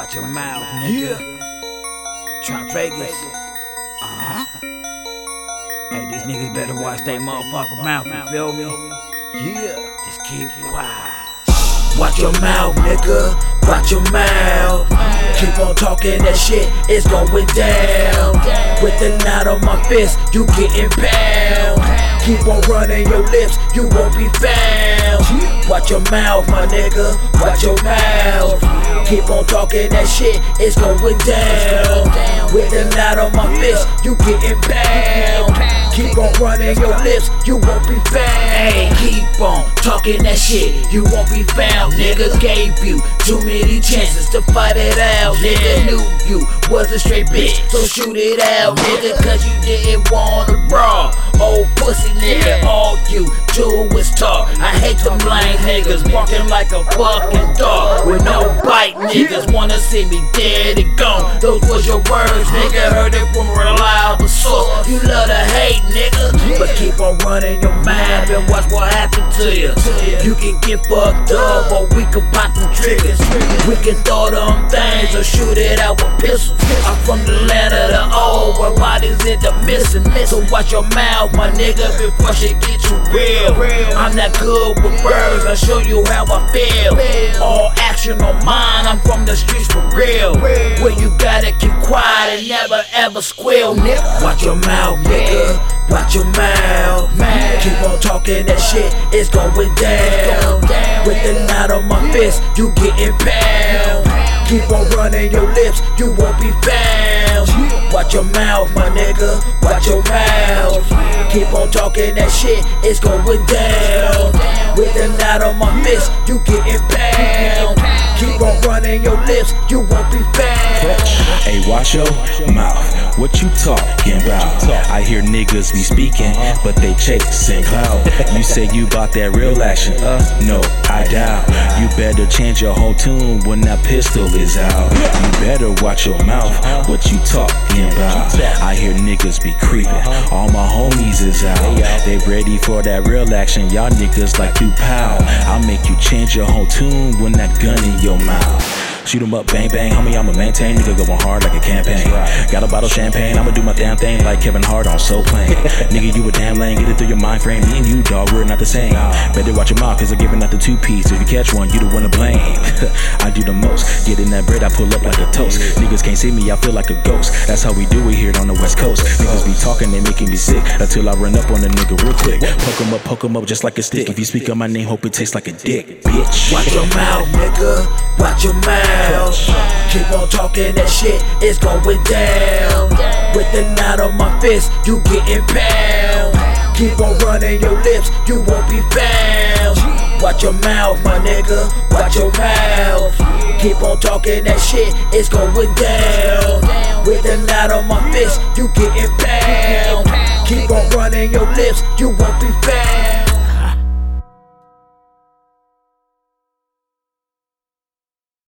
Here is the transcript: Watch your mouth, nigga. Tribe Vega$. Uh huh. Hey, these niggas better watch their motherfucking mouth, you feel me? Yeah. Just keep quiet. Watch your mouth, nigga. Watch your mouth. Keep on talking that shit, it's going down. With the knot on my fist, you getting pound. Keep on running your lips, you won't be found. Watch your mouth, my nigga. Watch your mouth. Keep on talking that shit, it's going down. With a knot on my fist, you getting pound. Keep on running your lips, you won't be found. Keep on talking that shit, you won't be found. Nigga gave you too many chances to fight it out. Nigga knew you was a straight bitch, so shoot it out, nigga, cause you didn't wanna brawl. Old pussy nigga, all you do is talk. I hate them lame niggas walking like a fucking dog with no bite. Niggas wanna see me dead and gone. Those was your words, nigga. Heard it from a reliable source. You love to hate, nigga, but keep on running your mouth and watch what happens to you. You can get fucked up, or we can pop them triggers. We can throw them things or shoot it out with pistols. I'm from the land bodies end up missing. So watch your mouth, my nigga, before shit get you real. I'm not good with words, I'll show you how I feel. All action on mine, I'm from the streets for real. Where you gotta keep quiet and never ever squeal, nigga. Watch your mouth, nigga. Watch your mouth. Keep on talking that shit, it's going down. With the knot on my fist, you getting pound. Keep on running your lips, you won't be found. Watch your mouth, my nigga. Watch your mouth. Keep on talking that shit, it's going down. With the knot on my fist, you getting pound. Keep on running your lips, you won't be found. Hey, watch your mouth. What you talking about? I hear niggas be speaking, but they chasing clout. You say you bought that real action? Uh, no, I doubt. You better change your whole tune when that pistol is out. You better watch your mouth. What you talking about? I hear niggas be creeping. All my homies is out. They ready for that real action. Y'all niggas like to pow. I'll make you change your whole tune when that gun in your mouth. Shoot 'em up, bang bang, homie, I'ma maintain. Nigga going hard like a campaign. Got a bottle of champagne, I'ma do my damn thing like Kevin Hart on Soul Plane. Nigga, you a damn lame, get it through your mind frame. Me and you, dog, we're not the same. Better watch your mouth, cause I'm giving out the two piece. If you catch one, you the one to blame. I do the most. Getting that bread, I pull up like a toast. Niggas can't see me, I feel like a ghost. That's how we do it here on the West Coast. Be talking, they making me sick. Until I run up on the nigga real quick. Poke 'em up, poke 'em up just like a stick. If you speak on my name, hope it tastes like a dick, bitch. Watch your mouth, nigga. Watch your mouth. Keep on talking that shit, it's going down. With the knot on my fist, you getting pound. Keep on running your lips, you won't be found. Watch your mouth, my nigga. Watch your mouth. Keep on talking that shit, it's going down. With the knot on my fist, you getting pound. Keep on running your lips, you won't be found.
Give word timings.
Watch 0.00 0.14
your 0.14 0.26
mouth, 0.28 0.64
nigga. 0.80 1.18
Tribe 2.42 2.72
Vega$. 2.72 3.02
Uh 3.02 4.06
huh. 4.06 4.46
Hey, 5.90 6.08
these 6.10 6.22
niggas 6.22 6.54
better 6.54 6.74
watch 6.74 7.04
their 7.04 7.20
motherfucking 7.20 7.84
mouth, 7.84 8.06
you 8.06 8.32
feel 8.32 8.52
me? 8.54 8.64
Yeah. 9.44 9.76
Just 10.06 10.24
keep 10.24 10.48
quiet. 10.70 11.98
Watch 11.98 12.18
your 12.18 12.32
mouth, 12.40 12.74
nigga. 12.76 13.36
Watch 13.68 13.90
your 13.90 14.00
mouth. 14.10 14.88
Keep 15.36 15.58
on 15.58 15.74
talking 15.74 16.18
that 16.24 16.34
shit, 16.34 16.72
it's 16.88 17.06
going 17.06 17.46
down. 17.52 18.40
With 18.82 18.98
the 19.00 19.22
knot 19.22 19.48
on 19.48 19.60
my 19.60 19.86
fist, 19.86 20.18
you 20.32 20.46
getting 20.56 20.88
pound. 20.96 21.76
Keep 22.24 22.48
on 22.48 22.62
running 22.72 23.06
your 23.06 23.22
lips, 23.28 23.58
you 23.74 23.86
won't 23.88 24.16
be 24.16 24.28
found. 24.40 25.09
Watch 25.68 25.90
your 25.90 26.00
mouth, 26.10 26.48
my 26.48 26.66
nigga. 26.66 27.16
Watch 27.40 27.62
your 27.62 27.80
mouth. 27.82 28.60
Keep 29.06 29.30
on 29.30 29.44
talking 29.46 29.90
that 29.90 30.06
shit, 30.06 30.38
it's 30.60 30.76
going 30.78 31.18
down. 31.26 32.54
With 32.54 32.70
a 32.74 32.86
knot 32.94 33.18
on 33.18 33.32
my 33.34 33.46
fist, 33.58 33.88
you 34.04 34.14
getting 34.16 34.60
pound. 34.62 35.54
Keep 35.94 36.18
on 36.18 36.32
running 36.38 36.78
your 36.78 36.96
lips, 37.02 37.30
you 37.46 37.56
won't 37.56 37.86
be 37.88 37.98
found. 38.10 38.96
Keep 38.98 39.40
on 39.40 39.66
talking 39.82 40.22
that 40.22 40.38
shit, 40.38 40.92
you 40.92 41.02
won't 41.10 41.30
be 41.30 41.42
found. 41.42 41.94
Nigga 41.94 42.38
gave 42.40 42.78
you 42.84 43.00
too 43.26 43.38
many 43.42 43.80
chances 43.80 44.28
to 44.30 44.42
fight 44.52 44.76
it 44.76 44.98
out. 44.98 45.34
Nigga 45.42 45.86
knew 45.86 46.02
you 46.28 46.46
was 46.70 46.92
a 46.92 46.98
straight 46.98 47.26
bitch, 47.26 47.66
so 47.70 47.82
shoot 47.82 48.16
it 48.16 48.38
out, 48.38 48.76
nigga, 48.76 49.16
cause 49.24 49.42
you 49.46 49.54
didn't 49.62 50.10
wanna 50.10 50.54
brawl. 50.68 50.99
Old 51.60 51.68
pussy 51.76 52.08
nigga, 52.16 52.64
all 52.64 52.96
you 53.10 53.28
do 53.52 53.84
is 53.98 54.10
talk. 54.12 54.48
I 54.60 54.72
hate 54.80 54.96
them 55.04 55.18
lame 55.28 55.60
niggas 55.60 56.10
walking 56.10 56.48
like 56.48 56.72
a 56.72 56.82
fucking 56.96 57.52
dog 57.52 58.06
with 58.06 58.24
no 58.24 58.48
bite. 58.64 58.94
Niggas 58.96 59.52
wanna 59.52 59.76
see 59.76 60.06
me 60.06 60.24
dead 60.32 60.78
and 60.78 60.96
gone. 60.96 61.38
Those 61.38 61.60
was 61.68 61.86
your 61.86 61.98
words, 62.08 62.48
nigga. 62.48 62.88
Heard 62.96 63.14
it 63.14 63.28
from 63.34 63.48
a 63.48 63.52
reliable 63.52 64.26
source. 64.26 64.88
You 64.88 65.00
love 65.00 65.28
to 65.28 65.36
hate, 65.52 65.82
nigga, 65.92 66.58
but 66.58 66.74
keep 66.76 66.98
on 66.98 67.18
running 67.28 67.60
your 67.60 67.76
mouth 67.84 68.30
and 68.30 68.48
watch 68.48 68.72
what 68.72 68.90
happens 68.94 69.36
to 69.36 69.52
you. 69.52 69.74
You 70.24 70.34
can 70.36 70.58
get 70.60 70.86
fucked 70.86 71.32
up, 71.32 71.72
or 71.72 71.84
we 71.94 72.08
can 72.08 72.24
pop 72.32 72.54
them 72.54 72.72
triggers. 72.72 73.20
We 73.68 73.76
can 73.84 74.00
throw 74.08 74.30
them 74.30 74.66
things 74.70 75.14
or 75.14 75.24
shoot 75.24 75.58
it 75.58 75.78
out 75.78 76.02
with 76.02 76.24
pistols. 76.24 76.58
I'm 76.88 76.96
from 77.04 77.20
the 77.26 77.36
land 77.52 77.69
bodies 78.80 79.20
end 79.26 79.44
up 79.44 79.54
missing. 79.66 80.02
So 80.26 80.42
watch 80.50 80.72
your 80.72 80.88
mouth, 80.96 81.36
my 81.36 81.52
nigga, 81.52 81.86
before 82.00 82.32
shit 82.32 82.58
get 82.60 82.82
you 82.88 82.96
real. 83.12 83.52
I'm 83.94 84.16
not 84.16 84.32
good 84.40 84.82
with 84.82 85.04
words, 85.04 85.44
I'll 85.44 85.54
show 85.54 85.78
you 85.78 86.02
how 86.06 86.24
I 86.24 86.40
feel. 86.50 86.96
All 87.42 87.70
action 87.76 88.20
on 88.22 88.42
mine, 88.44 88.86
I'm 88.88 88.98
from 89.00 89.26
the 89.26 89.36
streets 89.36 89.68
for 89.68 89.84
real. 89.94 90.34
Where 90.40 90.96
you 90.98 91.14
gotta 91.18 91.52
keep 91.52 91.72
quiet 91.84 92.40
and 92.40 92.48
never 92.48 92.82
ever 92.94 93.20
squeal, 93.20 93.76
nigga. 93.76 94.22
Watch 94.22 94.42
your 94.42 94.56
mouth, 94.56 94.98
nigga. 95.00 95.90
Watch 95.90 96.14
your 96.14 96.24
mouth. 96.24 97.10
Keep 97.62 97.82
on 97.86 98.00
talking 98.00 98.46
that 98.46 98.56
shit, 98.56 98.90
it's 99.12 99.28
going 99.28 99.74
down. 99.74 100.62
With 101.06 101.22
the 101.22 101.44
knot 101.46 101.70
on 101.70 101.86
my 101.86 102.00
fist, 102.12 102.42
you 102.56 102.72
getting 102.72 103.12
pound. 103.18 104.08
Keep 104.48 104.70
on 104.72 104.88
running 104.96 105.30
your 105.30 105.52
lips, 105.52 105.82
you 105.98 106.12
won't 106.12 106.40
be 106.40 106.50
found. 106.66 107.69
Watch 107.92 108.14
your 108.14 108.24
mouth, 108.24 108.72
my 108.74 108.88
nigga. 108.88 109.42
Watch 109.62 109.86
your 109.86 110.02
mouth. 110.04 110.86
Keep 111.32 111.52
on 111.52 111.70
talking 111.70 112.14
that 112.14 112.30
shit, 112.30 112.64
it's 112.84 113.00
going 113.00 113.44
down. 113.46 114.32
With 114.76 114.94
the 114.94 115.08
knot 115.18 115.42
on 115.42 115.58
my 115.58 115.70
fist, 115.82 116.10
you 116.26 116.38
getting 116.40 116.78
pound. 116.88 117.78
Keep 118.18 118.40
on 118.40 118.60
running 118.62 119.02
your 119.02 119.18
lips, 119.26 119.52
you 119.68 119.80
won't 119.80 120.10
be 120.12 120.18
found. 120.38 121.08
Hey, 121.42 121.62
watch 121.68 121.94
your 121.94 122.06
mouth. 122.52 122.99
What 123.20 123.42
you 123.42 123.50
talking 123.50 124.16
about? 124.22 124.64
I 124.88 125.02
hear 125.02 125.20
niggas 125.20 125.74
be 125.74 125.82
speaking, 125.82 126.32
but 126.64 126.74
they 126.76 126.94
chasing 126.94 127.62
clout. 127.62 128.08
You 128.34 128.42
say 128.42 128.70
you 128.72 128.86
bought 128.86 129.12
that 129.12 129.36
real 129.36 129.62
action? 129.62 129.92
Uh, 130.02 130.20
no, 130.46 130.62
I 130.88 131.04
doubt. 131.04 131.46
You 131.78 131.88
better 131.98 132.26
change 132.26 132.62
your 132.62 132.72
whole 132.72 132.94
tune 132.94 133.40
when 133.40 133.60
that 133.62 133.84
pistol 133.84 134.24
is 134.24 134.56
out. 134.56 134.90
You 134.90 135.44
better 135.44 135.70
watch 135.84 136.06
your 136.06 136.16
mouth. 136.24 136.88
What 136.88 137.12
you 137.12 137.18
talking 137.18 137.92
about? 137.92 138.34
I 138.62 138.74
hear 138.74 138.94
niggas 138.94 139.42
be 139.42 139.52
creeping. 139.60 139.92
All 140.32 140.48
my 140.48 140.66
homies 140.66 141.22
is 141.22 141.44
out. 141.44 141.76
They 142.06 142.16
ready 142.26 142.56
for 142.56 142.80
that 142.82 143.06
real 143.06 143.34
action. 143.34 143.68
Y'all 143.68 143.90
niggas 143.90 144.38
like 144.38 144.54
to 144.54 144.70
pow. 144.78 145.18
I'll 145.44 145.66
make 145.66 145.86
you 145.90 145.96
change 145.98 146.34
your 146.34 146.46
whole 146.46 146.66
tune 146.66 147.20
when 147.20 147.32
that 147.32 147.60
gun 147.60 147.84
in 147.84 147.98
your 148.00 148.18
mouth. 148.18 148.89
Shoot 149.06 149.22
'em 149.22 149.34
up, 149.34 149.46
bang 149.46 149.68
bang, 149.70 149.92
homie, 149.92 150.14
I'ma 150.14 150.32
maintain. 150.32 150.76
Nigga 150.76 150.96
going 150.96 151.20
hard 151.20 151.44
like 151.44 151.54
a 151.54 151.60
campaign. 151.60 152.08
Got 152.50 152.62
a 152.62 152.66
bottle 152.66 152.86
of 152.86 152.92
champagne, 152.92 153.36
I'ma 153.36 153.50
do 153.50 153.62
my 153.62 153.72
damn 153.72 153.96
thing 153.96 154.24
like 154.24 154.40
Kevin 154.40 154.62
Hart 154.62 154.86
on 154.86 154.98
Soul 154.98 155.24
Plane. 155.24 155.48
Nigga, 155.92 156.14
you 156.14 156.28
a 156.28 156.32
damn 156.32 156.56
lame, 156.56 156.78
get 156.78 156.88
it 156.88 156.98
through 156.98 157.08
your 157.08 157.16
mind 157.16 157.42
frame. 157.42 157.62
Me 157.70 157.78
and 157.78 157.86
you, 157.86 158.02
dog, 158.02 158.30
we're 158.32 158.44
not 158.44 158.58
the 158.58 158.66
same. 158.66 158.92
Better 159.34 159.52
watch 159.52 159.70
your 159.70 159.80
mouth, 159.80 159.98
cause 159.98 160.12
I'm 160.12 160.18
giving 160.18 160.42
out 160.42 160.50
the 160.50 160.58
two 160.58 160.76
piece. 160.76 161.10
If 161.10 161.20
you 161.20 161.26
catch 161.26 161.54
one, 161.54 161.70
you 161.70 161.80
the 161.80 161.86
one 161.86 162.02
to 162.02 162.08
blame. 162.08 162.38
I 163.20 163.30
do 163.34 163.42
the 163.42 163.52
most. 163.52 164.06
Getting 164.06 164.30
that 164.30 164.46
bread, 164.46 164.62
I 164.62 164.68
pull 164.68 164.92
up 164.94 165.02
like 165.02 165.18
a 165.18 165.30
toast. 165.32 165.60
Niggas 165.78 166.04
can't 166.04 166.18
see 166.18 166.30
me, 166.30 166.50
I 166.50 166.56
feel 166.56 166.72
like 166.72 166.90
a 166.90 167.02
ghost. 167.02 167.32
That's 167.46 167.62
how 167.62 167.72
we 167.72 167.86
do 167.86 168.08
it 168.08 168.14
here 168.14 168.32
on 168.38 168.46
the 168.46 168.54
West 168.54 168.78
Coast. 168.78 169.19
Be 169.50 169.56
talking, 169.56 169.90
they 169.90 170.00
making 170.00 170.30
me 170.30 170.36
sick. 170.36 170.62
Until 170.78 171.08
I 171.08 171.14
run 171.14 171.34
up 171.34 171.50
on 171.50 171.60
the 171.60 171.66
nigga 171.66 171.98
real 172.04 172.14
quick. 172.14 172.38
Poke 172.40 172.80
'em 172.80 172.94
up, 172.94 173.02
poke 173.02 173.24
'em 173.24 173.36
up 173.36 173.46
just 173.46 173.64
like 173.64 173.78
a 173.78 173.82
stick. 173.82 174.08
If 174.08 174.16
you 174.16 174.24
speak 174.24 174.48
on 174.48 174.58
my 174.58 174.68
name, 174.68 174.86
hope 174.86 175.04
it 175.04 175.12
tastes 175.12 175.34
like 175.34 175.48
a 175.48 175.52
dick, 175.52 176.04
bitch. 176.04 176.52
Watch 176.52 176.72
your 176.72 176.86
mouth, 176.94 177.26
nigga. 177.34 177.84
Watch 178.20 178.44
your 178.44 178.54
mouth. 178.54 179.36
Keep 179.90 180.08
on 180.12 180.28
talking 180.28 180.72
that 180.76 180.88
shit, 180.88 181.20
it's 181.42 181.58
going 181.58 181.82
down. 182.04 182.90
With 183.34 183.50
the 183.50 183.62
knot 183.74 183.98
on 183.98 184.16
my 184.16 184.30
fist, 184.38 184.70
you 184.86 185.00
getting 185.10 185.44
pound. 185.46 186.38
Keep 186.76 187.00
on 187.00 187.18
running 187.18 187.60
your 187.60 187.82
lips, 187.82 188.12
you 188.28 188.42
won't 188.46 188.68
be 188.70 188.80
found. 188.94 190.22
Watch 190.22 190.44
your 190.44 190.52
mouth, 190.62 191.02
my 191.02 191.18
nigga. 191.18 191.66
Watch 191.90 192.14
your 192.14 192.30
mouth. 192.38 193.12
Keep 193.58 193.82
on 193.82 193.98
talking 193.98 194.44
that 194.44 194.60
shit, 194.60 194.94
it's 195.12 195.28
going 195.28 195.74
down. 195.74 196.59
With 197.06 197.22
the 197.22 197.36
knot 197.46 197.72
on 197.72 197.88
my 197.88 198.12
fist, 198.12 198.40
you 198.56 198.68
getting 198.68 199.10
pound. 199.18 200.06
Keep 200.46 200.70
on 200.70 200.88
running 200.90 201.32
your 201.32 201.50
lips, 201.54 201.82
you 201.98 202.10
won't 202.10 202.40
be 202.40 202.48
found. 202.66 203.09